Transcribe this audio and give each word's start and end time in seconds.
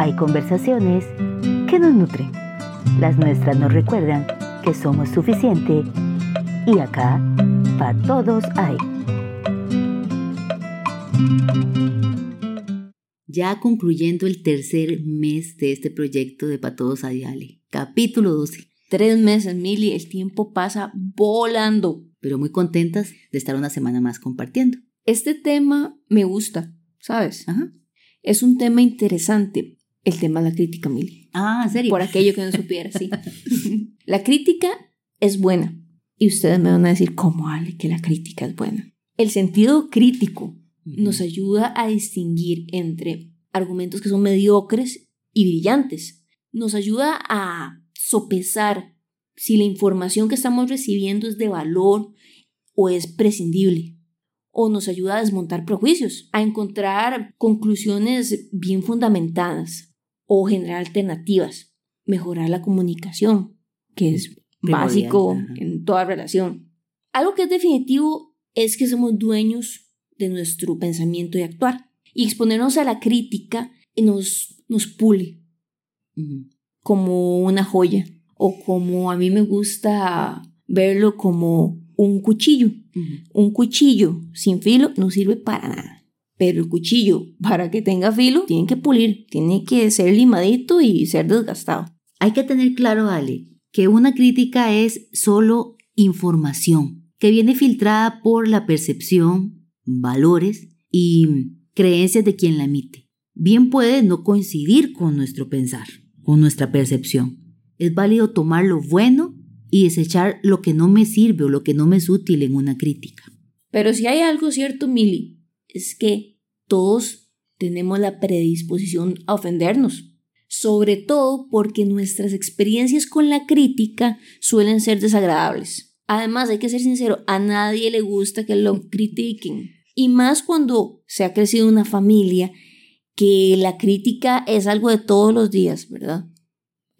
hay 0.00 0.16
conversaciones 0.16 1.04
que 1.68 1.78
nos 1.78 1.92
nutren. 1.94 2.32
Las 3.00 3.18
nuestras 3.18 3.58
nos 3.58 3.70
recuerdan 3.70 4.26
que 4.64 4.72
somos 4.72 5.10
suficiente 5.10 5.82
y 6.66 6.78
acá 6.78 7.20
para 7.78 8.00
todos 8.00 8.44
hay. 8.56 8.78
Ya 13.26 13.60
concluyendo 13.60 14.26
el 14.26 14.42
tercer 14.42 15.02
mes 15.04 15.58
de 15.58 15.72
este 15.72 15.90
proyecto 15.90 16.46
de 16.46 16.58
Pa' 16.58 16.76
Todos 16.76 17.04
Hay 17.04 17.22
Ale, 17.22 17.60
capítulo 17.68 18.32
12. 18.32 18.70
Tres 18.88 19.18
meses, 19.18 19.54
Mili, 19.54 19.92
el 19.92 20.08
tiempo 20.08 20.54
pasa 20.54 20.92
volando. 20.94 22.06
Pero 22.20 22.38
muy 22.38 22.50
contentas 22.50 23.12
de 23.30 23.36
estar 23.36 23.54
una 23.54 23.68
semana 23.68 24.00
más 24.00 24.18
compartiendo. 24.18 24.78
Este 25.04 25.34
tema 25.34 26.00
me 26.08 26.24
gusta, 26.24 26.74
¿sabes? 27.00 27.46
Ajá. 27.50 27.70
Es 28.22 28.42
un 28.42 28.56
tema 28.56 28.82
interesante, 28.82 29.78
el 30.04 30.18
tema 30.18 30.42
de 30.42 30.50
la 30.50 30.54
crítica, 30.54 30.88
Mili. 30.88 31.28
Ah, 31.32 31.62
¿en 31.64 31.72
serio? 31.72 31.90
Por 31.90 32.02
aquello 32.02 32.34
que 32.34 32.42
no 32.42 32.52
supiera, 32.52 32.90
sí. 32.92 33.10
la 34.04 34.22
crítica 34.22 34.68
es 35.20 35.38
buena. 35.38 35.76
Y 36.16 36.28
ustedes 36.28 36.58
me 36.58 36.70
van 36.70 36.84
a 36.86 36.90
decir, 36.90 37.14
¿cómo, 37.14 37.48
Ale, 37.48 37.76
que 37.76 37.88
la 37.88 38.00
crítica 38.00 38.46
es 38.46 38.54
buena? 38.54 38.92
El 39.16 39.30
sentido 39.30 39.90
crítico 39.90 40.56
nos 40.84 41.20
ayuda 41.20 41.72
a 41.76 41.88
distinguir 41.88 42.66
entre 42.72 43.32
argumentos 43.52 44.00
que 44.00 44.08
son 44.08 44.22
mediocres 44.22 45.08
y 45.32 45.44
brillantes. 45.44 46.24
Nos 46.52 46.74
ayuda 46.74 47.18
a 47.28 47.82
sopesar 47.94 48.96
si 49.36 49.56
la 49.56 49.64
información 49.64 50.28
que 50.28 50.34
estamos 50.34 50.68
recibiendo 50.68 51.28
es 51.28 51.38
de 51.38 51.48
valor 51.48 52.12
o 52.74 52.88
es 52.88 53.06
prescindible. 53.06 53.96
O 54.50 54.68
nos 54.68 54.88
ayuda 54.88 55.16
a 55.16 55.20
desmontar 55.20 55.64
prejuicios, 55.64 56.28
a 56.32 56.42
encontrar 56.42 57.34
conclusiones 57.38 58.48
bien 58.52 58.82
fundamentadas 58.82 59.89
o 60.32 60.44
generar 60.44 60.76
alternativas, 60.76 61.74
mejorar 62.04 62.48
la 62.48 62.62
comunicación, 62.62 63.58
que 63.96 64.14
es 64.14 64.40
básico 64.62 65.36
en 65.56 65.84
toda 65.84 66.04
relación. 66.04 66.70
Algo 67.12 67.34
que 67.34 67.42
es 67.42 67.50
definitivo 67.50 68.36
es 68.54 68.76
que 68.76 68.86
somos 68.86 69.18
dueños 69.18 69.92
de 70.18 70.28
nuestro 70.28 70.78
pensamiento 70.78 71.36
y 71.36 71.42
actuar. 71.42 71.90
Y 72.14 72.26
exponernos 72.26 72.76
a 72.76 72.84
la 72.84 73.00
crítica 73.00 73.72
nos, 73.96 74.62
nos 74.68 74.86
pule 74.86 75.42
como 76.80 77.40
una 77.40 77.64
joya 77.64 78.04
o 78.36 78.62
como 78.64 79.10
a 79.10 79.16
mí 79.16 79.30
me 79.30 79.42
gusta 79.42 80.42
verlo 80.68 81.16
como 81.16 81.84
un 81.96 82.22
cuchillo. 82.22 82.70
Un 83.32 83.50
cuchillo 83.52 84.20
sin 84.32 84.62
filo 84.62 84.92
no 84.96 85.10
sirve 85.10 85.34
para 85.34 85.68
nada. 85.68 85.99
Pero 86.40 86.62
el 86.62 86.68
cuchillo, 86.70 87.26
para 87.42 87.70
que 87.70 87.82
tenga 87.82 88.12
filo, 88.12 88.44
tiene 88.46 88.66
que 88.66 88.78
pulir, 88.78 89.26
tiene 89.28 89.62
que 89.62 89.90
ser 89.90 90.16
limadito 90.16 90.80
y 90.80 91.04
ser 91.04 91.26
desgastado. 91.26 91.94
Hay 92.18 92.30
que 92.32 92.44
tener 92.44 92.72
claro, 92.72 93.10
Ale, 93.10 93.50
que 93.72 93.88
una 93.88 94.14
crítica 94.14 94.74
es 94.74 95.10
solo 95.12 95.76
información, 95.96 97.12
que 97.18 97.30
viene 97.30 97.54
filtrada 97.54 98.22
por 98.22 98.48
la 98.48 98.64
percepción, 98.64 99.66
valores 99.84 100.70
y 100.90 101.28
creencias 101.74 102.24
de 102.24 102.36
quien 102.36 102.56
la 102.56 102.64
emite. 102.64 103.10
Bien 103.34 103.68
puede 103.68 104.02
no 104.02 104.24
coincidir 104.24 104.94
con 104.94 105.18
nuestro 105.18 105.50
pensar, 105.50 105.88
con 106.22 106.40
nuestra 106.40 106.72
percepción. 106.72 107.36
Es 107.76 107.92
válido 107.92 108.30
tomar 108.30 108.64
lo 108.64 108.80
bueno 108.80 109.34
y 109.68 109.84
desechar 109.84 110.40
lo 110.42 110.62
que 110.62 110.72
no 110.72 110.88
me 110.88 111.04
sirve 111.04 111.44
o 111.44 111.50
lo 111.50 111.62
que 111.64 111.74
no 111.74 111.86
me 111.86 111.98
es 111.98 112.08
útil 112.08 112.42
en 112.42 112.54
una 112.54 112.78
crítica. 112.78 113.24
Pero 113.70 113.92
si 113.92 114.06
hay 114.06 114.20
algo 114.20 114.50
cierto, 114.50 114.88
Mili, 114.88 115.39
es 115.74 115.94
que 115.96 116.38
todos 116.66 117.30
tenemos 117.58 117.98
la 117.98 118.20
predisposición 118.20 119.16
a 119.26 119.34
ofendernos, 119.34 120.14
sobre 120.48 120.96
todo 120.96 121.46
porque 121.50 121.84
nuestras 121.84 122.32
experiencias 122.32 123.06
con 123.06 123.28
la 123.28 123.46
crítica 123.46 124.18
suelen 124.40 124.80
ser 124.80 125.00
desagradables. 125.00 125.98
Además, 126.06 126.48
hay 126.48 126.58
que 126.58 126.68
ser 126.68 126.80
sincero, 126.80 127.22
a 127.26 127.38
nadie 127.38 127.90
le 127.90 128.00
gusta 128.00 128.44
que 128.44 128.56
lo 128.56 128.88
critiquen. 128.88 129.70
Y 129.94 130.08
más 130.08 130.42
cuando 130.42 131.04
se 131.06 131.24
ha 131.24 131.34
crecido 131.34 131.68
una 131.68 131.84
familia 131.84 132.50
que 133.14 133.54
la 133.58 133.76
crítica 133.76 134.44
es 134.48 134.66
algo 134.66 134.88
de 134.88 134.98
todos 134.98 135.34
los 135.34 135.50
días, 135.50 135.88
¿verdad? 135.90 136.24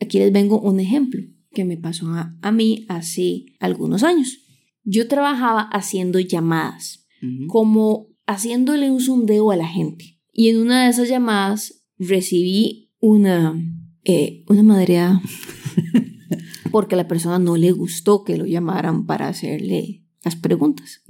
Aquí 0.00 0.18
les 0.18 0.32
vengo 0.32 0.60
un 0.60 0.78
ejemplo 0.78 1.22
que 1.50 1.64
me 1.64 1.76
pasó 1.76 2.06
a, 2.08 2.52
mí 2.52 2.84
hace 2.88 3.46
algunos 3.58 4.02
años. 4.02 4.38
Yo 4.84 5.08
trabajaba 5.08 5.62
haciendo 5.62 6.20
llamadas, 6.20 7.06
como 7.48 8.09
haciéndole 8.30 8.90
un 8.90 9.00
sondeo 9.00 9.50
a 9.50 9.56
la 9.56 9.66
gente. 9.66 10.20
Y 10.32 10.48
en 10.48 10.58
una 10.58 10.84
de 10.84 10.90
esas 10.90 11.08
llamadas 11.08 11.84
recibí 11.98 12.92
una, 13.00 13.54
eh, 14.04 14.44
una 14.48 14.62
madreada 14.62 15.20
porque 16.70 16.94
a 16.94 16.98
la 16.98 17.08
persona 17.08 17.38
no 17.38 17.56
le 17.56 17.72
gustó 17.72 18.24
que 18.24 18.36
lo 18.36 18.46
llamaran 18.46 19.06
para 19.06 19.28
hacerle 19.28 20.06
las 20.22 20.36
preguntas. 20.36 21.02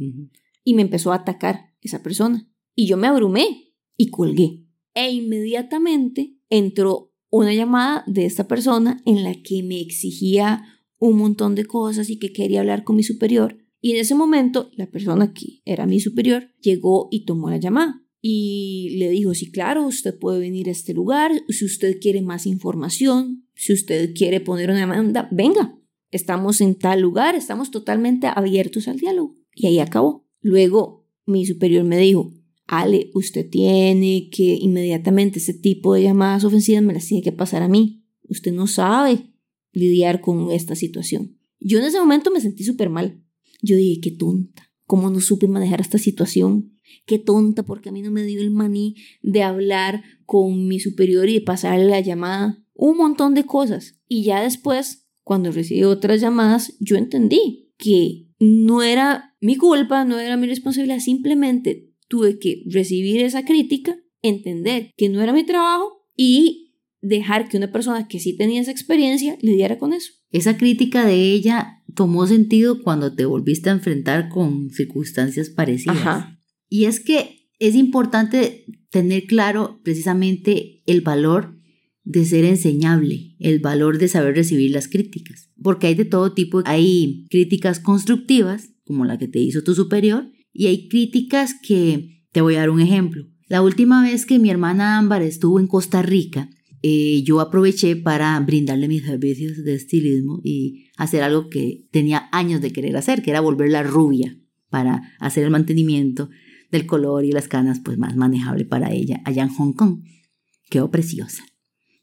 Y 0.64 0.74
me 0.74 0.82
empezó 0.82 1.12
a 1.12 1.16
atacar 1.16 1.74
esa 1.82 2.02
persona. 2.02 2.48
Y 2.74 2.86
yo 2.86 2.96
me 2.96 3.06
abrumé 3.06 3.74
y 3.96 4.10
colgué. 4.10 4.64
E 4.94 5.10
inmediatamente 5.12 6.38
entró 6.48 7.12
una 7.28 7.54
llamada 7.54 8.02
de 8.06 8.24
esta 8.24 8.48
persona 8.48 9.02
en 9.04 9.22
la 9.22 9.34
que 9.42 9.62
me 9.62 9.80
exigía 9.80 10.64
un 10.98 11.16
montón 11.16 11.54
de 11.54 11.64
cosas 11.64 12.10
y 12.10 12.18
que 12.18 12.32
quería 12.32 12.60
hablar 12.60 12.84
con 12.84 12.96
mi 12.96 13.02
superior. 13.02 13.58
Y 13.80 13.92
en 13.92 13.98
ese 13.98 14.14
momento 14.14 14.70
la 14.76 14.90
persona 14.90 15.32
que 15.32 15.60
era 15.64 15.86
mi 15.86 16.00
superior 16.00 16.48
llegó 16.60 17.08
y 17.10 17.24
tomó 17.24 17.50
la 17.50 17.56
llamada. 17.56 18.02
Y 18.22 18.96
le 18.98 19.08
dijo, 19.08 19.32
sí, 19.34 19.50
claro, 19.50 19.86
usted 19.86 20.18
puede 20.18 20.40
venir 20.40 20.68
a 20.68 20.72
este 20.72 20.92
lugar, 20.92 21.32
si 21.48 21.64
usted 21.64 21.98
quiere 22.00 22.20
más 22.20 22.46
información, 22.46 23.46
si 23.54 23.72
usted 23.72 24.14
quiere 24.14 24.40
poner 24.40 24.70
una 24.70 24.80
demanda, 24.80 25.28
venga, 25.32 25.78
estamos 26.10 26.60
en 26.60 26.74
tal 26.74 27.00
lugar, 27.00 27.34
estamos 27.34 27.70
totalmente 27.70 28.26
abiertos 28.26 28.88
al 28.88 28.98
diálogo. 28.98 29.36
Y 29.54 29.66
ahí 29.66 29.78
acabó. 29.78 30.26
Luego 30.40 31.08
mi 31.26 31.46
superior 31.46 31.84
me 31.84 31.98
dijo, 31.98 32.32
Ale, 32.66 33.10
usted 33.14 33.48
tiene 33.48 34.28
que 34.30 34.54
inmediatamente 34.60 35.38
ese 35.38 35.54
tipo 35.54 35.94
de 35.94 36.02
llamadas 36.02 36.44
ofensivas 36.44 36.82
me 36.82 36.92
las 36.92 37.06
tiene 37.06 37.22
que 37.22 37.32
pasar 37.32 37.62
a 37.62 37.68
mí. 37.68 38.04
Usted 38.28 38.52
no 38.52 38.66
sabe 38.66 39.32
lidiar 39.72 40.20
con 40.20 40.50
esta 40.52 40.74
situación. 40.74 41.38
Yo 41.58 41.78
en 41.78 41.84
ese 41.84 41.98
momento 41.98 42.30
me 42.30 42.40
sentí 42.40 42.64
súper 42.64 42.88
mal. 42.88 43.24
Yo 43.62 43.76
dije, 43.76 44.00
qué 44.00 44.10
tonta, 44.10 44.70
cómo 44.86 45.10
no 45.10 45.20
supe 45.20 45.46
manejar 45.46 45.80
esta 45.80 45.98
situación. 45.98 46.76
Qué 47.06 47.18
tonta, 47.18 47.64
porque 47.64 47.88
a 47.88 47.92
mí 47.92 48.02
no 48.02 48.10
me 48.10 48.24
dio 48.24 48.40
el 48.40 48.50
maní 48.50 48.96
de 49.22 49.42
hablar 49.42 50.02
con 50.26 50.66
mi 50.66 50.80
superior 50.80 51.28
y 51.28 51.34
de 51.34 51.40
pasarle 51.40 51.86
la 51.86 52.00
llamada. 52.00 52.64
Un 52.74 52.96
montón 52.96 53.34
de 53.34 53.44
cosas. 53.44 54.00
Y 54.08 54.24
ya 54.24 54.42
después, 54.42 55.08
cuando 55.22 55.52
recibí 55.52 55.84
otras 55.84 56.20
llamadas, 56.20 56.76
yo 56.80 56.96
entendí 56.96 57.72
que 57.78 58.26
no 58.38 58.82
era 58.82 59.36
mi 59.40 59.56
culpa, 59.56 60.04
no 60.04 60.18
era 60.18 60.36
mi 60.36 60.46
responsabilidad, 60.46 60.98
simplemente 60.98 61.90
tuve 62.08 62.38
que 62.38 62.64
recibir 62.66 63.22
esa 63.22 63.44
crítica, 63.44 63.96
entender 64.22 64.90
que 64.96 65.08
no 65.08 65.22
era 65.22 65.32
mi 65.32 65.44
trabajo 65.44 66.04
y 66.16 66.74
dejar 67.00 67.48
que 67.48 67.56
una 67.56 67.72
persona 67.72 68.08
que 68.08 68.18
sí 68.18 68.36
tenía 68.36 68.60
esa 68.60 68.70
experiencia 68.70 69.38
lidiara 69.40 69.78
con 69.78 69.92
eso. 69.92 70.12
Esa 70.30 70.56
crítica 70.56 71.06
de 71.06 71.32
ella 71.32 71.79
tomó 71.94 72.26
sentido 72.26 72.82
cuando 72.82 73.14
te 73.14 73.24
volviste 73.24 73.70
a 73.70 73.74
enfrentar 73.74 74.28
con 74.28 74.70
circunstancias 74.70 75.50
parecidas. 75.50 76.26
Y 76.68 76.84
es 76.84 77.00
que 77.00 77.48
es 77.58 77.74
importante 77.74 78.64
tener 78.90 79.24
claro 79.24 79.80
precisamente 79.82 80.82
el 80.86 81.00
valor 81.00 81.58
de 82.04 82.24
ser 82.24 82.44
enseñable, 82.44 83.36
el 83.38 83.60
valor 83.60 83.98
de 83.98 84.08
saber 84.08 84.34
recibir 84.34 84.70
las 84.70 84.88
críticas 84.88 85.50
porque 85.62 85.88
hay 85.88 85.94
de 85.94 86.04
todo 86.04 86.32
tipo. 86.32 86.62
Hay 86.64 87.26
críticas 87.30 87.80
constructivas, 87.80 88.70
como 88.84 89.04
la 89.04 89.18
que 89.18 89.28
te 89.28 89.38
hizo 89.38 89.62
tu 89.62 89.74
superior, 89.74 90.30
y 90.52 90.66
hay 90.66 90.88
críticas 90.88 91.54
que, 91.62 92.26
te 92.32 92.40
voy 92.40 92.54
a 92.54 92.60
dar 92.60 92.70
un 92.70 92.80
ejemplo. 92.80 93.26
La 93.48 93.62
última 93.62 94.02
vez 94.02 94.24
que 94.24 94.38
mi 94.38 94.50
hermana 94.50 94.98
Ámbar 94.98 95.22
estuvo 95.22 95.58
en 95.58 95.66
Costa 95.66 96.02
Rica, 96.02 96.48
eh, 96.82 97.22
yo 97.24 97.40
aproveché 97.40 97.96
para 97.96 98.38
brindarle 98.40 98.88
mis 98.88 99.02
servicios 99.02 99.62
de 99.64 99.74
estilismo 99.74 100.40
y 100.42 100.86
hacer 100.96 101.22
algo 101.22 101.48
que 101.50 101.86
tenía 101.90 102.28
años 102.32 102.60
de 102.60 102.72
querer 102.72 102.96
hacer, 102.96 103.22
que 103.22 103.30
era 103.30 103.40
volverla 103.40 103.82
rubia 103.82 104.38
para 104.70 105.02
hacer 105.18 105.44
el 105.44 105.50
mantenimiento 105.50 106.30
del 106.70 106.86
color 106.86 107.24
y 107.24 107.32
las 107.32 107.48
canas 107.48 107.80
pues 107.84 107.98
más 107.98 108.16
manejable 108.16 108.64
para 108.64 108.92
ella 108.92 109.20
allá 109.24 109.42
en 109.42 109.50
Hong 109.50 109.72
Kong. 109.72 110.04
Quedó 110.70 110.90
preciosa, 110.90 111.44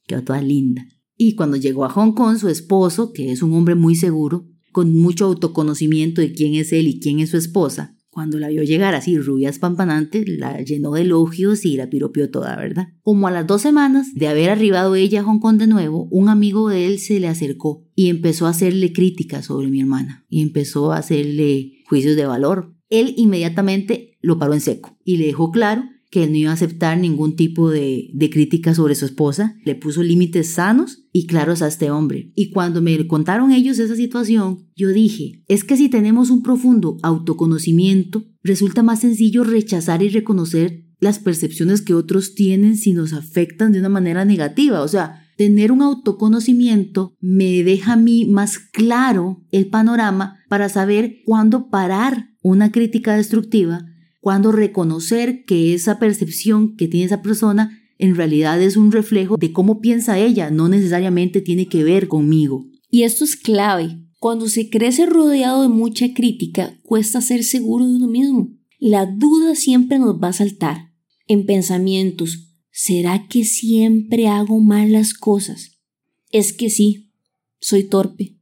quedó 0.05 0.23
toda 0.23 0.41
linda. 0.41 0.85
Y 1.15 1.33
cuando 1.35 1.57
llegó 1.57 1.85
a 1.85 1.89
Hong 1.89 2.13
Kong, 2.13 2.37
su 2.37 2.49
esposo, 2.49 3.11
que 3.13 3.31
es 3.31 3.41
un 3.41 3.53
hombre 3.53 3.73
muy 3.73 3.95
seguro, 3.95 4.47
con 4.71 4.93
mucho 4.93 5.25
autoconocimiento 5.25 6.21
de 6.21 6.33
quién 6.33 6.53
es 6.53 6.71
él 6.71 6.87
y 6.87 6.99
quién 6.99 7.19
es 7.19 7.31
su 7.31 7.37
esposa, 7.37 7.96
cuando 8.17 8.39
la 8.39 8.47
vio 8.47 8.63
llegar 8.63 8.95
así 8.95 9.15
rubia 9.19 9.47
espampanante, 9.47 10.25
la 10.25 10.59
llenó 10.61 10.93
de 10.93 11.01
elogios 11.01 11.65
y 11.65 11.77
la 11.77 11.87
piropió 11.87 12.31
toda, 12.31 12.55
¿verdad? 12.55 12.87
Como 13.03 13.27
a 13.27 13.31
las 13.31 13.45
dos 13.45 13.61
semanas 13.61 14.07
de 14.15 14.27
haber 14.27 14.49
arribado 14.49 14.95
ella 14.95 15.19
a 15.19 15.23
Hong 15.23 15.37
Kong 15.37 15.57
de 15.57 15.67
nuevo, 15.67 16.07
un 16.09 16.27
amigo 16.27 16.67
de 16.67 16.87
él 16.87 16.97
se 16.97 17.19
le 17.19 17.27
acercó 17.27 17.85
y 17.93 18.09
empezó 18.09 18.47
a 18.47 18.49
hacerle 18.49 18.91
críticas 18.91 19.45
sobre 19.45 19.67
mi 19.67 19.81
hermana 19.81 20.25
y 20.29 20.41
empezó 20.41 20.91
a 20.91 20.97
hacerle 20.97 21.83
juicios 21.87 22.15
de 22.15 22.25
valor. 22.25 22.73
Él 22.89 23.13
inmediatamente 23.17 24.17
lo 24.19 24.39
paró 24.39 24.55
en 24.55 24.61
seco 24.61 24.97
y 25.03 25.17
le 25.17 25.27
dejó 25.27 25.51
claro 25.51 25.83
que 26.09 26.23
él 26.23 26.31
no 26.31 26.37
iba 26.37 26.51
a 26.51 26.53
aceptar 26.53 26.97
ningún 26.97 27.35
tipo 27.35 27.69
de, 27.69 28.09
de 28.13 28.29
crítica 28.29 28.73
sobre 28.73 28.95
su 28.95 29.05
esposa. 29.05 29.55
Le 29.65 29.75
puso 29.75 30.03
límites 30.03 30.53
sanos 30.53 31.05
y 31.11 31.27
claros 31.27 31.61
a 31.61 31.67
este 31.67 31.91
hombre. 31.91 32.31
Y 32.35 32.51
cuando 32.51 32.81
me 32.81 33.07
contaron 33.07 33.51
ellos 33.51 33.79
esa 33.79 33.95
situación, 33.95 34.67
yo 34.75 34.89
dije, 34.89 35.43
es 35.47 35.63
que 35.63 35.77
si 35.77 35.89
tenemos 35.89 36.29
un 36.29 36.43
profundo 36.43 36.97
autoconocimiento, 37.03 38.23
resulta 38.43 38.83
más 38.83 39.01
sencillo 39.01 39.43
rechazar 39.43 40.01
y 40.03 40.09
reconocer 40.09 40.85
las 40.99 41.19
percepciones 41.19 41.81
que 41.81 41.93
otros 41.93 42.33
tienen 42.33 42.75
si 42.75 42.93
nos 42.93 43.13
afectan 43.13 43.71
de 43.71 43.79
una 43.79 43.89
manera 43.89 44.25
negativa. 44.25 44.81
O 44.81 44.87
sea, 44.87 45.23
tener 45.37 45.71
un 45.71 45.81
autoconocimiento 45.81 47.15
me 47.19 47.63
deja 47.63 47.93
a 47.93 47.97
mí 47.97 48.25
más 48.25 48.57
claro 48.57 49.45
el 49.51 49.67
panorama 49.67 50.39
para 50.49 50.69
saber 50.69 51.17
cuándo 51.25 51.69
parar 51.69 52.29
una 52.41 52.71
crítica 52.71 53.15
destructiva, 53.15 53.85
cuándo 54.27 54.51
reconocer 54.51 55.45
que 55.45 55.73
esa 55.73 55.99
percepción 55.99 56.75
que 56.75 56.89
tiene 56.89 57.05
esa 57.05 57.21
persona 57.21 57.81
en 57.97 58.13
realidad 58.13 58.61
es 58.61 58.75
un 58.75 58.91
reflejo 58.91 59.37
de 59.37 59.53
cómo 59.53 59.79
piensa 59.79 60.19
ella, 60.19 60.51
no 60.51 60.67
necesariamente 60.67 61.39
tiene 61.39 61.69
que 61.69 61.85
ver 61.85 62.09
conmigo. 62.09 62.67
Y 62.91 63.03
esto 63.03 63.23
es 63.23 63.37
clave. 63.37 64.05
Cuando 64.19 64.49
se 64.49 64.69
crece 64.69 65.05
rodeado 65.05 65.61
de 65.61 65.69
mucha 65.69 66.13
crítica, 66.13 66.77
cuesta 66.83 67.21
ser 67.21 67.45
seguro 67.45 67.87
de 67.87 67.95
uno 67.95 68.09
mismo. 68.09 68.49
La 68.79 69.05
duda 69.05 69.55
siempre 69.55 69.97
nos 69.97 70.21
va 70.21 70.27
a 70.27 70.33
saltar 70.33 70.91
en 71.29 71.45
pensamientos, 71.45 72.47
¿Será 72.69 73.29
que 73.29 73.45
siempre 73.45 74.27
hago 74.27 74.59
mal 74.59 74.91
las 74.91 75.13
cosas? 75.13 75.79
Es 76.31 76.51
que 76.51 76.69
sí, 76.69 77.13
soy 77.61 77.85
torpe. 77.85 78.35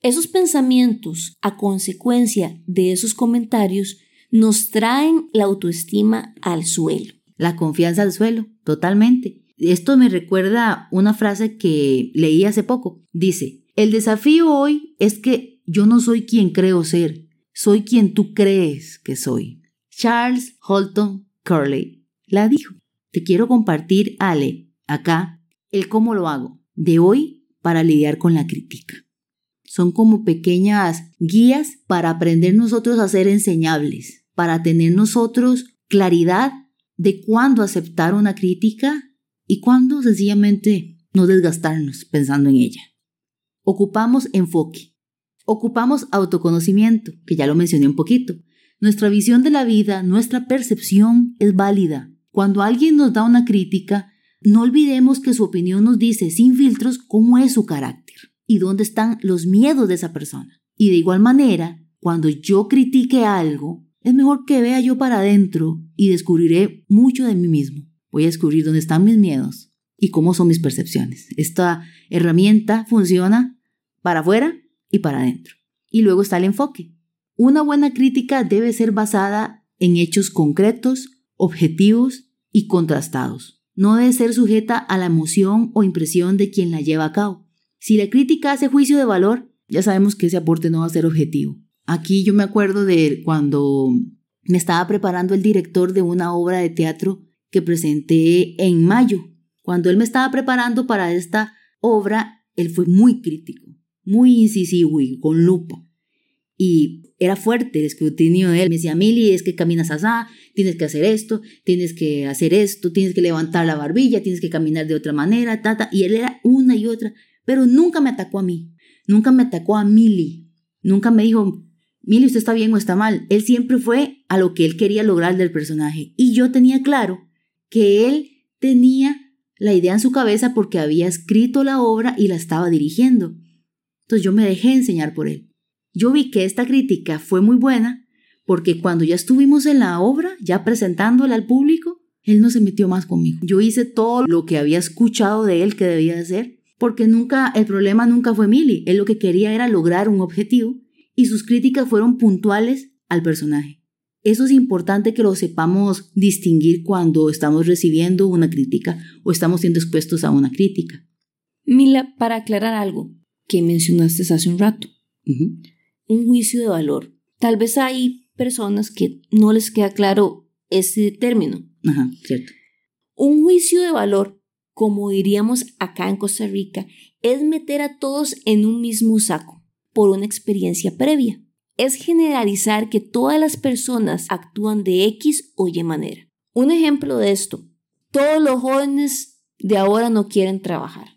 Esos 0.00 0.26
pensamientos, 0.26 1.36
a 1.40 1.56
consecuencia 1.56 2.60
de 2.66 2.90
esos 2.90 3.14
comentarios, 3.14 3.96
nos 4.32 4.70
traen 4.70 5.28
la 5.32 5.44
autoestima 5.44 6.34
al 6.40 6.64
suelo. 6.64 7.12
La 7.36 7.54
confianza 7.54 8.02
al 8.02 8.12
suelo, 8.12 8.46
totalmente. 8.64 9.44
Esto 9.58 9.96
me 9.96 10.08
recuerda 10.08 10.88
una 10.90 11.14
frase 11.14 11.56
que 11.58 12.10
leí 12.14 12.44
hace 12.44 12.64
poco. 12.64 13.04
Dice, 13.12 13.62
el 13.76 13.92
desafío 13.92 14.52
hoy 14.52 14.96
es 14.98 15.18
que 15.18 15.62
yo 15.66 15.86
no 15.86 16.00
soy 16.00 16.24
quien 16.24 16.50
creo 16.50 16.82
ser, 16.82 17.28
soy 17.52 17.82
quien 17.82 18.14
tú 18.14 18.32
crees 18.32 18.98
que 18.98 19.16
soy. 19.16 19.62
Charles 19.90 20.56
Holton 20.66 21.28
Curley 21.44 22.06
la 22.26 22.48
dijo. 22.48 22.74
Te 23.10 23.22
quiero 23.22 23.46
compartir, 23.46 24.16
Ale, 24.18 24.70
acá, 24.86 25.42
el 25.70 25.88
cómo 25.88 26.14
lo 26.14 26.28
hago, 26.28 26.58
de 26.74 26.98
hoy 26.98 27.46
para 27.60 27.82
lidiar 27.82 28.16
con 28.16 28.32
la 28.32 28.46
crítica. 28.46 28.94
Son 29.64 29.92
como 29.92 30.24
pequeñas 30.24 31.10
guías 31.18 31.78
para 31.86 32.08
aprender 32.08 32.54
nosotros 32.54 32.98
a 32.98 33.08
ser 33.08 33.28
enseñables, 33.28 34.21
para 34.34 34.62
tener 34.62 34.94
nosotros 34.94 35.64
claridad 35.88 36.52
de 36.96 37.20
cuándo 37.20 37.62
aceptar 37.62 38.14
una 38.14 38.34
crítica 38.34 39.02
y 39.46 39.60
cuándo 39.60 40.02
sencillamente 40.02 40.98
no 41.12 41.26
desgastarnos 41.26 42.04
pensando 42.06 42.48
en 42.48 42.56
ella. 42.56 42.80
Ocupamos 43.62 44.28
enfoque, 44.32 44.96
ocupamos 45.44 46.06
autoconocimiento, 46.10 47.12
que 47.26 47.36
ya 47.36 47.46
lo 47.46 47.54
mencioné 47.54 47.86
un 47.86 47.96
poquito. 47.96 48.34
Nuestra 48.80 49.08
visión 49.08 49.42
de 49.42 49.50
la 49.50 49.64
vida, 49.64 50.02
nuestra 50.02 50.46
percepción 50.46 51.36
es 51.38 51.54
válida, 51.54 52.12
cuando 52.32 52.62
alguien 52.62 52.96
nos 52.96 53.12
da 53.12 53.24
una 53.24 53.44
crítica, 53.44 54.10
no 54.40 54.62
olvidemos 54.62 55.20
que 55.20 55.34
su 55.34 55.44
opinión 55.44 55.84
nos 55.84 55.98
dice 55.98 56.30
sin 56.30 56.56
filtros 56.56 56.98
cómo 56.98 57.36
es 57.36 57.52
su 57.52 57.66
carácter 57.66 58.16
y 58.46 58.58
dónde 58.58 58.82
están 58.82 59.18
los 59.22 59.46
miedos 59.46 59.86
de 59.86 59.94
esa 59.94 60.12
persona. 60.14 60.62
Y 60.74 60.88
de 60.88 60.96
igual 60.96 61.20
manera, 61.20 61.78
cuando 62.00 62.30
yo 62.30 62.68
critique 62.68 63.24
algo, 63.26 63.86
es 64.04 64.14
mejor 64.14 64.44
que 64.44 64.60
vea 64.60 64.80
yo 64.80 64.98
para 64.98 65.18
adentro 65.18 65.82
y 65.96 66.08
descubriré 66.10 66.84
mucho 66.88 67.26
de 67.26 67.34
mí 67.34 67.48
mismo. 67.48 67.88
Voy 68.10 68.24
a 68.24 68.26
descubrir 68.26 68.64
dónde 68.64 68.78
están 68.78 69.04
mis 69.04 69.16
miedos 69.16 69.72
y 69.96 70.10
cómo 70.10 70.34
son 70.34 70.48
mis 70.48 70.58
percepciones. 70.58 71.28
Esta 71.36 71.84
herramienta 72.10 72.84
funciona 72.86 73.58
para 74.02 74.20
afuera 74.20 74.54
y 74.90 74.98
para 74.98 75.20
adentro. 75.20 75.54
Y 75.90 76.02
luego 76.02 76.22
está 76.22 76.36
el 76.36 76.44
enfoque. 76.44 76.94
Una 77.36 77.62
buena 77.62 77.92
crítica 77.92 78.44
debe 78.44 78.72
ser 78.72 78.92
basada 78.92 79.64
en 79.78 79.96
hechos 79.96 80.30
concretos 80.30 81.08
objetivos 81.36 82.30
y 82.52 82.66
contrastados. 82.66 83.64
No 83.74 83.96
debe 83.96 84.12
ser 84.12 84.34
sujeta 84.34 84.76
a 84.76 84.98
la 84.98 85.06
emoción 85.06 85.70
o 85.74 85.82
impresión 85.82 86.36
de 86.36 86.50
quien 86.50 86.70
la 86.70 86.80
lleva 86.80 87.06
a 87.06 87.12
cabo. 87.12 87.48
Si 87.78 87.96
la 87.96 88.10
crítica 88.10 88.52
hace 88.52 88.68
juicio 88.68 88.98
de 88.98 89.04
valor, 89.04 89.50
ya 89.68 89.82
sabemos 89.82 90.14
que 90.14 90.26
ese 90.26 90.36
aporte 90.36 90.70
no 90.70 90.80
va 90.80 90.86
a 90.86 90.90
ser 90.90 91.06
objetivo. 91.06 91.58
Aquí 91.86 92.24
yo 92.24 92.32
me 92.34 92.42
acuerdo 92.42 92.84
de 92.84 93.22
cuando 93.24 93.90
me 94.44 94.58
estaba 94.58 94.86
preparando 94.86 95.34
el 95.34 95.42
director 95.42 95.92
de 95.92 96.02
una 96.02 96.34
obra 96.34 96.58
de 96.58 96.70
teatro 96.70 97.22
que 97.50 97.62
presenté 97.62 98.62
en 98.62 98.84
mayo. 98.84 99.18
Cuando 99.62 99.90
él 99.90 99.96
me 99.96 100.04
estaba 100.04 100.30
preparando 100.30 100.86
para 100.86 101.12
esta 101.12 101.54
obra, 101.80 102.44
él 102.56 102.70
fue 102.70 102.86
muy 102.86 103.20
crítico, 103.20 103.66
muy 104.04 104.40
incisivo 104.40 105.00
y 105.00 105.18
con 105.18 105.44
lupa. 105.44 105.86
Y 106.56 107.14
era 107.18 107.36
fuerte 107.36 107.78
el 107.78 107.86
escrutinio 107.86 108.50
de 108.50 108.62
él. 108.62 108.68
Me 108.68 108.76
decía, 108.76 108.94
Mili, 108.94 109.30
es 109.30 109.42
que 109.42 109.54
caminas 109.54 109.90
así, 109.90 110.06
tienes 110.54 110.76
que 110.76 110.84
hacer 110.84 111.04
esto, 111.04 111.40
tienes 111.64 111.94
que 111.94 112.26
hacer 112.26 112.54
esto, 112.54 112.92
tienes 112.92 113.14
que 113.14 113.22
levantar 113.22 113.66
la 113.66 113.76
barbilla, 113.76 114.22
tienes 114.22 114.40
que 114.40 114.50
caminar 114.50 114.86
de 114.86 114.94
otra 114.94 115.12
manera, 115.12 115.62
tata. 115.62 115.88
Y 115.92 116.04
él 116.04 116.14
era 116.14 116.40
una 116.42 116.74
y 116.76 116.86
otra, 116.86 117.14
pero 117.44 117.66
nunca 117.66 118.00
me 118.00 118.10
atacó 118.10 118.38
a 118.38 118.42
mí, 118.42 118.74
nunca 119.06 119.30
me 119.32 119.44
atacó 119.44 119.76
a 119.76 119.84
Mili, 119.84 120.50
nunca 120.82 121.10
me 121.10 121.22
dijo, 121.22 121.64
Mili, 122.02 122.26
usted 122.26 122.38
está 122.38 122.52
bien 122.52 122.72
o 122.74 122.76
está 122.76 122.96
mal. 122.96 123.26
Él 123.30 123.42
siempre 123.42 123.78
fue 123.78 124.24
a 124.28 124.38
lo 124.38 124.54
que 124.54 124.64
él 124.64 124.76
quería 124.76 125.02
lograr 125.02 125.36
del 125.36 125.52
personaje. 125.52 126.12
Y 126.16 126.34
yo 126.34 126.50
tenía 126.50 126.82
claro 126.82 127.28
que 127.68 128.08
él 128.08 128.46
tenía 128.58 129.16
la 129.56 129.74
idea 129.74 129.92
en 129.92 130.00
su 130.00 130.10
cabeza 130.10 130.54
porque 130.54 130.78
había 130.78 131.06
escrito 131.06 131.62
la 131.62 131.80
obra 131.80 132.14
y 132.18 132.28
la 132.28 132.34
estaba 132.34 132.68
dirigiendo. 132.70 133.34
Entonces 134.02 134.24
yo 134.24 134.32
me 134.32 134.44
dejé 134.44 134.72
enseñar 134.72 135.14
por 135.14 135.28
él. 135.28 135.48
Yo 135.94 136.10
vi 136.10 136.30
que 136.30 136.44
esta 136.44 136.66
crítica 136.66 137.18
fue 137.18 137.40
muy 137.40 137.56
buena 137.56 138.06
porque 138.44 138.80
cuando 138.80 139.04
ya 139.04 139.14
estuvimos 139.14 139.66
en 139.66 139.78
la 139.78 140.00
obra, 140.00 140.36
ya 140.40 140.64
presentándola 140.64 141.34
al 141.34 141.46
público, 141.46 142.00
él 142.22 142.40
no 142.40 142.50
se 142.50 142.60
metió 142.60 142.88
más 142.88 143.06
conmigo. 143.06 143.40
Yo 143.42 143.60
hice 143.60 143.84
todo 143.84 144.24
lo 144.26 144.44
que 144.44 144.58
había 144.58 144.78
escuchado 144.78 145.44
de 145.44 145.62
él 145.62 145.76
que 145.76 145.84
debía 145.84 146.18
hacer, 146.18 146.58
porque 146.78 147.06
nunca, 147.06 147.52
el 147.54 147.66
problema 147.66 148.06
nunca 148.06 148.34
fue 148.34 148.48
Milly. 148.48 148.84
Él 148.86 148.96
lo 148.96 149.04
que 149.04 149.18
quería 149.18 149.52
era 149.52 149.68
lograr 149.68 150.08
un 150.08 150.20
objetivo 150.20 150.76
y 151.14 151.26
sus 151.26 151.44
críticas 151.44 151.88
fueron 151.88 152.18
puntuales 152.18 152.92
al 153.08 153.22
personaje. 153.22 153.82
Eso 154.22 154.44
es 154.44 154.52
importante 154.52 155.14
que 155.14 155.22
lo 155.22 155.34
sepamos 155.34 156.12
distinguir 156.14 156.84
cuando 156.84 157.28
estamos 157.28 157.66
recibiendo 157.66 158.28
una 158.28 158.48
crítica 158.48 159.02
o 159.24 159.32
estamos 159.32 159.62
siendo 159.62 159.80
expuestos 159.80 160.22
a 160.24 160.30
una 160.30 160.50
crítica. 160.50 161.04
Mila, 161.64 162.14
para 162.18 162.36
aclarar 162.36 162.74
algo 162.74 163.12
que 163.48 163.62
mencionaste 163.62 164.32
hace 164.32 164.48
un 164.48 164.58
rato 164.58 164.88
un 166.12 166.26
juicio 166.26 166.60
de 166.60 166.68
valor. 166.68 167.14
Tal 167.38 167.56
vez 167.56 167.78
hay 167.78 168.28
personas 168.36 168.90
que 168.90 169.22
no 169.30 169.52
les 169.52 169.70
queda 169.70 169.90
claro 169.90 170.48
ese 170.68 171.10
término. 171.10 171.68
Ajá, 171.84 172.10
cierto. 172.24 172.52
Un 173.14 173.42
juicio 173.42 173.80
de 173.80 173.90
valor, 173.90 174.40
como 174.72 175.10
diríamos 175.10 175.66
acá 175.78 176.08
en 176.08 176.16
Costa 176.16 176.46
Rica, 176.46 176.86
es 177.20 177.42
meter 177.42 177.80
a 177.80 177.98
todos 177.98 178.36
en 178.44 178.66
un 178.66 178.80
mismo 178.80 179.18
saco 179.18 179.61
por 179.92 180.10
una 180.10 180.24
experiencia 180.24 180.96
previa. 180.96 181.40
Es 181.76 181.94
generalizar 181.94 182.88
que 182.88 183.00
todas 183.00 183.40
las 183.40 183.56
personas 183.56 184.26
actúan 184.28 184.84
de 184.84 185.04
X 185.04 185.52
o 185.56 185.68
Y 185.68 185.82
manera. 185.82 186.28
Un 186.52 186.70
ejemplo 186.70 187.16
de 187.16 187.32
esto, 187.32 187.66
todos 188.10 188.42
los 188.42 188.60
jóvenes 188.60 189.42
de 189.58 189.78
ahora 189.78 190.10
no 190.10 190.28
quieren 190.28 190.60
trabajar. 190.60 191.08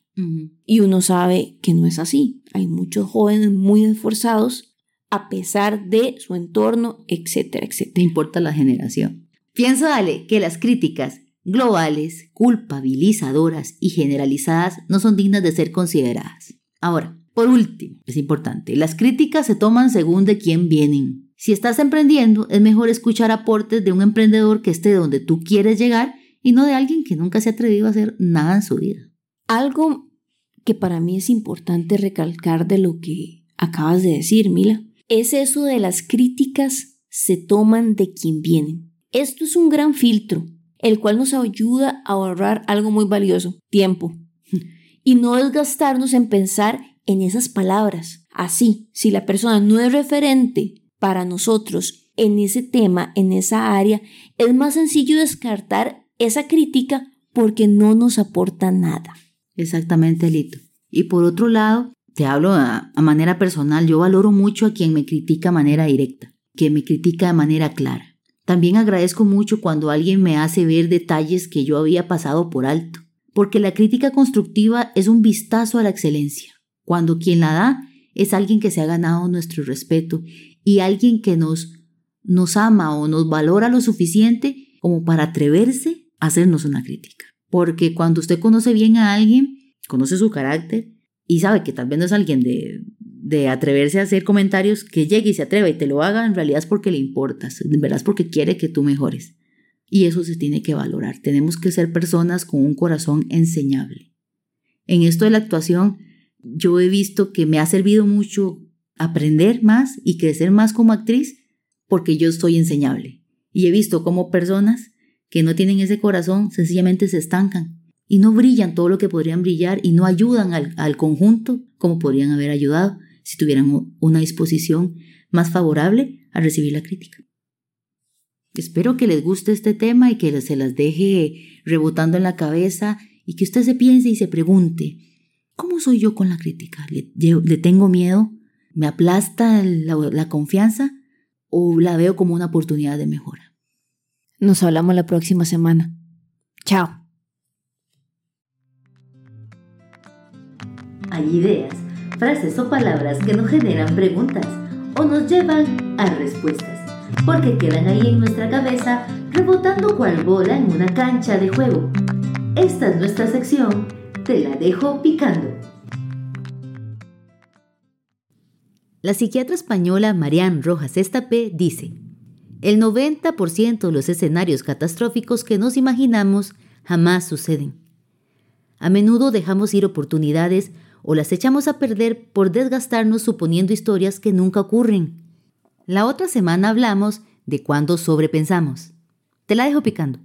Y 0.65 0.79
uno 0.79 1.01
sabe 1.01 1.58
que 1.62 1.74
no 1.74 1.86
es 1.86 2.00
así. 2.00 2.41
Hay 2.53 2.67
muchos 2.67 3.10
jóvenes 3.10 3.51
muy 3.51 3.84
esforzados 3.84 4.75
a 5.10 5.27
pesar 5.27 5.89
de 5.89 6.15
su 6.20 6.36
entorno, 6.36 7.03
etcétera, 7.10 7.65
etcétera. 7.65 7.94
No 7.98 8.03
importa 8.03 8.39
la 8.39 8.53
generación. 8.53 9.29
Piensa, 9.53 9.89
dale, 9.89 10.25
que 10.25 10.39
las 10.39 10.58
críticas 10.58 11.22
globales, 11.44 12.29
culpabilizadoras 12.34 13.75
y 13.79 13.89
generalizadas 13.89 14.77
no 14.88 15.00
son 15.00 15.15
dignas 15.15 15.44
de 15.44 15.51
ser 15.51 15.72
consideradas. 15.72 16.55
Ahora, 16.82 17.20
por 17.36 17.50
último, 17.50 18.00
es 18.06 18.15
importante, 18.15 18.77
las 18.77 18.96
críticas 18.96 19.46
se 19.46 19.56
toman 19.56 19.89
según 19.89 20.24
de 20.24 20.38
quién 20.38 20.70
vienen. 20.70 21.34
Si 21.36 21.51
estás 21.51 21.80
emprendiendo, 21.80 22.48
es 22.50 22.62
mejor 22.62 22.88
escuchar 22.88 23.30
aportes 23.30 23.84
de 23.84 23.92
un 23.92 24.01
emprendedor 24.01 24.62
que 24.62 24.72
esté 24.72 24.94
donde 24.94 25.20
tú 25.20 25.42
quieres 25.42 25.77
llegar 25.77 26.15
y 26.42 26.54
no 26.54 26.65
de 26.65 26.74
alguien 26.74 27.04
que 27.04 27.18
nunca 27.18 27.42
se 27.42 27.50
ha 27.50 27.51
atrevido 27.51 27.88
a 27.88 27.89
hacer 27.89 28.15
nada 28.20 28.56
en 28.56 28.62
su 28.62 28.77
vida. 28.77 29.01
Algo 29.48 30.10
que 30.63 30.75
para 30.75 31.01
mí 31.01 31.18
es 31.18 31.30
importante 31.30 31.98
recalcar 31.98 32.68
de 32.68 32.77
lo 32.77 33.00
que 33.00 33.44
acabas 33.58 34.01
de 34.01 34.12
decir, 34.12 34.50
Mila, 34.50 34.82
es 35.10 35.34
eso 35.34 35.65
de 35.65 35.80
las 35.80 36.01
críticas 36.01 37.01
se 37.10 37.36
toman 37.36 37.96
de 37.96 38.13
quien 38.13 38.42
vienen. 38.42 38.94
Esto 39.12 39.44
es 39.44 39.58
un 39.58 39.68
gran 39.68 39.94
filtro, 39.94 40.46
el 40.80 41.00
cual 41.00 41.18
nos 41.18 41.34
ayuda 41.34 42.01
a 42.06 42.13
ahorrar 42.13 42.63
algo 42.68 42.92
muy 42.92 43.06
valioso, 43.06 43.60
tiempo, 43.70 44.15
y 45.04 45.15
no 45.15 45.36
desgastarnos 45.36 46.13
en 46.13 46.30
pensar 46.30 46.95
en 47.06 47.22
esas 47.22 47.50
palabras. 47.50 48.26
Así, 48.32 48.90
si 48.94 49.12
la 49.12 49.26
persona 49.26 49.60
no 49.60 49.80
es 49.80 49.92
referente 49.92 50.74
para 51.00 51.26
nosotros 51.26 52.12
en 52.18 52.40
ese 52.40 52.64
tema, 52.64 53.12
en 53.16 53.34
esa 53.34 53.78
área, 53.78 54.02
es 54.38 54.54
más 54.54 54.76
sencillo 54.76 55.18
descartar 55.18 56.06
esa 56.18 56.48
crítica 56.48 57.12
porque 57.34 57.68
no 57.68 57.96
nos 57.96 58.18
aporta 58.18 58.72
nada. 58.72 59.14
Exactamente, 59.56 60.30
Lito. 60.30 60.60
Y 60.90 61.04
por 61.04 61.24
otro 61.24 61.50
lado, 61.50 61.94
te 62.14 62.26
hablo 62.26 62.54
a, 62.54 62.92
manera 62.96 63.38
personal, 63.38 63.86
yo 63.88 64.00
valoro 64.00 64.32
mucho 64.32 64.66
a 64.66 64.74
quien 64.74 64.94
me 64.94 65.06
critica 65.06 65.50
de 65.50 65.54
manera 65.54 65.86
directa, 65.86 66.34
que 66.56 66.70
me 66.70 66.84
critica 66.84 67.28
de 67.28 67.34
manera 67.34 67.74
clara. 67.74 68.06
También 68.46 68.78
agradezco 68.78 69.26
mucho 69.26 69.60
cuando 69.60 69.90
alguien 69.90 70.22
me 70.22 70.38
hace 70.38 70.66
ver 70.66 70.88
detalles 70.88 71.50
que 71.50 71.66
yo 71.66 71.78
había 71.78 72.08
pasado 72.08 72.50
por 72.50 72.66
alto, 72.66 73.02
porque 73.34 73.60
la 73.60 73.74
crítica 73.74 74.12
constructiva 74.12 74.92
es 74.96 75.10
un 75.10 75.22
vistazo 75.22 75.78
a 75.78 75.84
la 75.84 75.90
excelencia, 75.90 76.54
cuando 76.86 77.20
quien 77.20 77.42
la 77.42 77.51
da 77.51 77.89
es 78.13 78.34
alguien 78.34 78.60
que 78.60 78.72
se 78.72 78.80
ha 78.80 78.86
ganado 78.86 79.27
nuestro 79.27 79.63
respeto 79.63 80.24
y 80.63 80.80
alguien 80.80 81.22
que 81.22 81.36
nos, 81.36 81.74
nos 82.24 82.56
ama 82.56 82.96
o 82.98 83.08
nos 83.08 83.27
valora 83.27 83.68
lo 83.68 83.82
suficiente 83.82 84.77
como 84.80 85.04
para 85.04 85.24
atreverse 85.24 86.08
a 86.20 86.27
hacernos 86.27 86.63
una 86.63 86.84
crítica. 86.84 87.25
Porque 87.50 87.94
cuando 87.94 88.22
usted 88.22 88.39
conoce 88.39 88.74
bien 88.74 88.98
a 88.98 89.13
alguien, 89.13 89.58
conoce 89.88 90.18
su 90.18 90.30
carácter 90.30 90.94
y 91.27 91.39
sabe 91.39 91.63
que 91.63 91.74
tal 91.74 91.88
vez 91.88 92.00
no 92.00 92.06
es 92.06 92.12
alguien 92.13 92.39
de, 92.39 92.86
de 93.00 93.48
atreverse 93.50 94.00
a 94.00 94.04
hacer 94.04 94.24
comentarios, 94.24 94.84
que 94.84 95.08
llegue 95.08 95.32
y 95.32 95.34
se 95.34 95.42
atreva 95.42 95.68
y 95.68 95.74
te 95.74 95.88
lo 95.88 96.04
haga, 96.04 96.25
en 96.25 96.36
realidad 96.36 96.60
es 96.60 96.68
porque 96.68 96.92
le 96.92 96.98
importas, 96.98 97.62
en 97.62 97.82
verdad 97.82 97.98
es 97.98 98.04
porque 98.04 98.30
quiere 98.30 98.56
que 98.56 98.70
tú 98.70 98.84
mejores. 98.84 99.36
Y 99.89 100.06
eso 100.06 100.24
se 100.24 100.36
tiene 100.36 100.62
que 100.62 100.75
valorar. 100.75 101.20
Tenemos 101.24 101.58
que 101.58 101.72
ser 101.72 101.92
personas 101.92 102.46
con 102.46 102.63
un 102.63 102.75
corazón 102.75 103.25
enseñable. 103.30 104.13
En 104.86 105.04
esto 105.04 105.25
de 105.25 105.32
la 105.32 105.39
actuación, 105.39 105.98
yo 106.54 106.80
he 106.80 106.90
visto 106.90 107.32
que 107.32 107.46
me 107.46 107.60
ha 107.60 107.66
servido 107.66 108.06
mucho 108.06 108.60
aprender 108.98 109.64
más 109.64 110.00
y 110.04 110.18
crecer 110.18 110.52
más 110.52 110.74
como 110.74 110.94
actriz 110.94 111.38
porque 111.88 112.18
yo 112.18 112.32
soy 112.32 112.58
enseñable. 112.58 113.24
Y 113.52 113.68
he 113.68 113.72
visto 113.72 114.04
cómo 114.04 114.30
personas 114.30 114.92
que 115.30 115.44
no 115.44 115.56
tienen 115.56 115.80
ese 115.80 116.00
corazón 116.00 116.52
sencillamente 116.52 117.08
se 117.08 117.18
estancan 117.18 117.82
y 118.08 118.20
no 118.20 118.32
brillan 118.32 118.75
todo 118.75 118.90
lo 118.90 118.98
que 118.98 119.10
podrían 119.10 119.42
brillar 119.42 119.80
y 119.84 119.92
no 119.92 120.06
ayudan 120.06 120.54
al, 120.54 120.98
conjunto 120.98 121.64
como 121.78 122.00
podrían 122.00 122.32
haber 122.32 122.52
ayudado 122.52 122.98
si 123.24 123.38
tuvieran 123.38 123.96
una 124.00 124.20
disposición 124.20 124.96
más 125.32 125.50
favorable 125.50 126.28
a 126.32 126.42
recibir 126.42 126.74
la 126.74 126.84
crítica. 126.84 127.24
Espero 128.54 128.96
que 128.96 129.08
les 129.08 129.24
guste 129.24 129.52
este 129.52 129.74
tema 129.74 130.12
y 130.12 130.18
que 130.18 130.40
se 130.42 130.56
las 130.56 130.75
deje 130.75 131.62
rebotando 131.66 132.18
en 132.18 132.24
la 132.24 132.36
cabeza 132.36 133.00
y 133.25 133.36
que 133.36 133.44
usted 133.44 133.64
se 133.64 133.75
piense 133.75 134.10
y 134.10 134.16
se 134.16 134.28
pregunte, 134.28 134.98
¿cómo 135.56 135.80
soy 135.80 136.00
yo 136.00 136.16
con 136.16 136.30
la 136.30 136.38
crítica? 136.38 136.86
¿Le, 136.90 137.58
tengo 137.58 137.90
miedo? 137.90 138.32
¿Me 138.74 138.88
aplasta 138.88 139.64
la 139.64 140.30
confianza? 140.30 140.92
¿O 141.50 141.80
la 141.80 141.98
veo 141.98 142.16
como 142.16 142.34
una 142.34 142.46
oportunidad 142.46 142.98
de 142.98 143.08
mejora? 143.08 143.54
Nos 144.40 144.64
hablamos 144.64 144.96
la 144.96 145.06
próxima 145.06 145.46
semana. 145.46 145.96
Chao. 146.66 147.06
Hay 151.12 151.38
ideas, 151.38 151.74
frases 152.18 152.60
o 152.60 152.70
palabras 152.70 153.20
que 153.20 153.34
nos 153.34 153.50
generan 153.50 153.96
preguntas 153.96 154.46
o 154.98 155.06
nos 155.06 155.30
llevan 155.30 156.00
a 156.00 156.08
respuestas, 156.16 156.92
porque 157.26 157.58
quedan 157.58 157.88
ahí 157.88 158.08
en 158.08 158.20
nuestra 158.20 158.50
cabeza 158.50 159.06
rebotando 159.32 159.96
cual 159.96 160.24
bola 160.24 160.58
en 160.58 160.72
una 160.72 160.94
cancha 160.94 161.38
de 161.38 161.50
juego. 161.50 161.92
Esta 162.56 162.90
es 162.90 162.98
nuestra 162.98 163.28
sección, 163.28 163.88
te 164.25 164.39
la 164.39 164.55
dejo 164.55 165.03
picando. 165.03 165.48
La 169.03 169.13
psiquiatra 169.13 169.53
española 169.53 170.15
Marianne 170.15 170.63
Rojas 170.63 170.98
Estapé 170.98 171.51
dice, 171.53 171.94
el 172.62 172.82
90% 172.82 173.79
de 173.79 173.91
los 173.91 174.10
escenarios 174.10 174.63
catastróficos 174.63 175.44
que 175.44 175.60
nos 175.60 175.77
imaginamos 175.77 176.53
jamás 176.84 177.27
suceden. 177.27 177.75
A 178.79 178.89
menudo 178.89 179.29
dejamos 179.29 179.75
ir 179.75 179.86
oportunidades 179.86 180.72
o 181.03 181.13
las 181.13 181.32
echamos 181.32 181.67
a 181.67 181.77
perder 181.77 182.32
por 182.32 182.51
desgastarnos 182.51 183.22
suponiendo 183.22 183.74
historias 183.74 184.20
que 184.20 184.34
nunca 184.34 184.60
ocurren. 184.60 185.22
La 185.86 186.08
otra 186.08 186.27
semana 186.27 186.70
hablamos 186.70 187.22
de 187.46 187.62
cuando 187.62 187.98
sobrepensamos. 187.98 188.91
Te 189.46 189.53
la 189.53 189.65
dejo 189.65 189.84
picando. 189.84 190.25